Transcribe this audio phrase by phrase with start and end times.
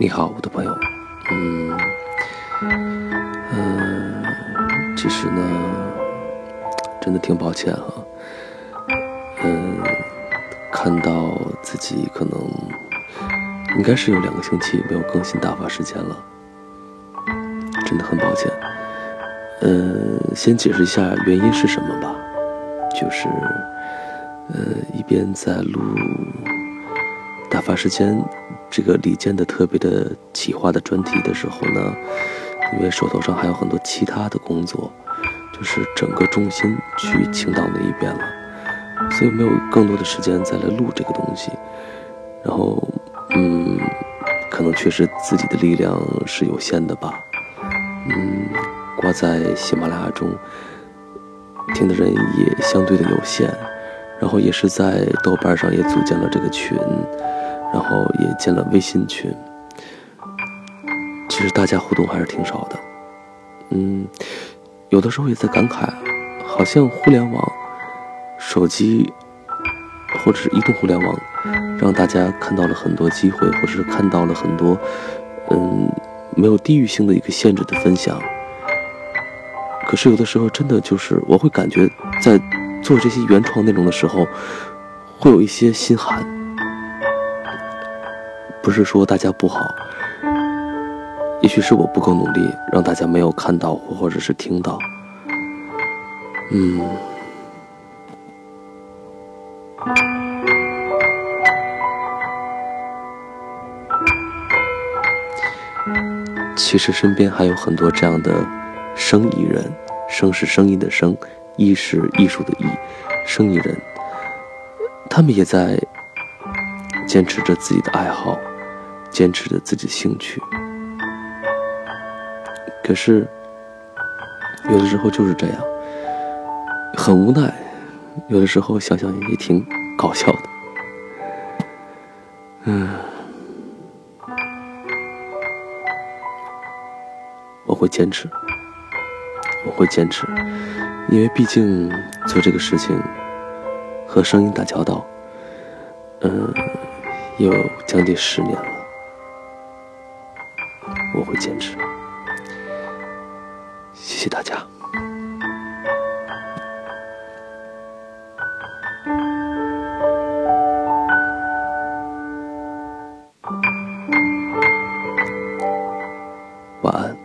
[0.00, 0.74] 你好，我的朋友。
[1.30, 1.78] 嗯
[3.52, 4.24] 嗯，
[4.96, 5.42] 其实呢，
[7.02, 7.92] 真的挺抱歉哈。
[9.44, 9.76] 嗯，
[10.72, 12.40] 看到自己可能
[13.76, 16.16] 应该是有两个星期没有更新打发时间了，
[17.84, 18.50] 真的很抱歉。
[19.60, 22.16] 嗯，先解释一下原因是什么吧，
[22.98, 23.28] 就是
[24.48, 24.64] 呃，
[24.94, 25.78] 一边在录
[27.50, 28.18] 打发时间。
[28.70, 31.94] 这个李健的特别的企划的专题的时候呢，
[32.76, 34.90] 因为手头上还有很多其他的工作，
[35.52, 38.20] 就是整个重心去青岛那一边了，
[39.10, 41.50] 所以没有更多的时间再来录这个东西。
[42.44, 42.82] 然后，
[43.34, 43.78] 嗯，
[44.50, 47.20] 可能确实自己的力量是有限的吧，
[48.08, 48.46] 嗯，
[48.96, 50.30] 挂在喜马拉雅中
[51.74, 53.52] 听的人也相对的有限，
[54.20, 56.78] 然后也是在豆瓣上也组建了这个群。
[57.72, 59.34] 然后也建了微信群，
[61.28, 62.78] 其实大家互动还是挺少的，
[63.70, 64.06] 嗯，
[64.88, 65.88] 有的时候也在感慨，
[66.44, 67.52] 好像互联网、
[68.38, 69.12] 手机
[70.24, 71.20] 或者是移动互联网，
[71.78, 74.76] 让大家看到了很多机会，或者是看到了很多，
[75.50, 75.88] 嗯，
[76.36, 78.20] 没有地域性的一个限制的分享。
[79.86, 81.88] 可是有的时候真的就是，我会感觉
[82.20, 82.38] 在
[82.82, 84.26] 做这些原创内容的时候，
[85.18, 86.39] 会有一些心寒。
[88.62, 89.66] 不是说大家不好，
[91.40, 94.78] 也许是我不够努力，让大家没有看到或者是听到。
[96.52, 96.80] 嗯，
[106.56, 108.44] 其实身边还有很多这样的
[108.94, 109.64] 生意人，
[110.08, 111.16] 生是声音的生，
[111.56, 112.66] 艺是艺术的艺，
[113.26, 113.80] 生意人，
[115.08, 115.80] 他们也在
[117.06, 118.38] 坚持着自己的爱好。
[119.10, 120.40] 坚持着自己的兴趣，
[122.84, 123.26] 可是
[124.70, 125.56] 有的时候就是这样，
[126.96, 127.52] 很无奈。
[128.28, 129.64] 有的时候想想也挺
[129.96, 130.38] 搞笑的。
[132.64, 132.88] 嗯，
[137.66, 138.28] 我会坚持，
[139.64, 140.26] 我会坚持，
[141.08, 141.90] 因为毕竟
[142.26, 143.00] 做这个事情
[144.06, 145.06] 和声音打交道，
[146.20, 146.52] 嗯，
[147.38, 147.52] 有
[147.86, 148.79] 将近十年了。
[151.12, 151.76] 我会坚持，
[153.92, 154.56] 谢谢大家，
[166.82, 167.16] 晚安。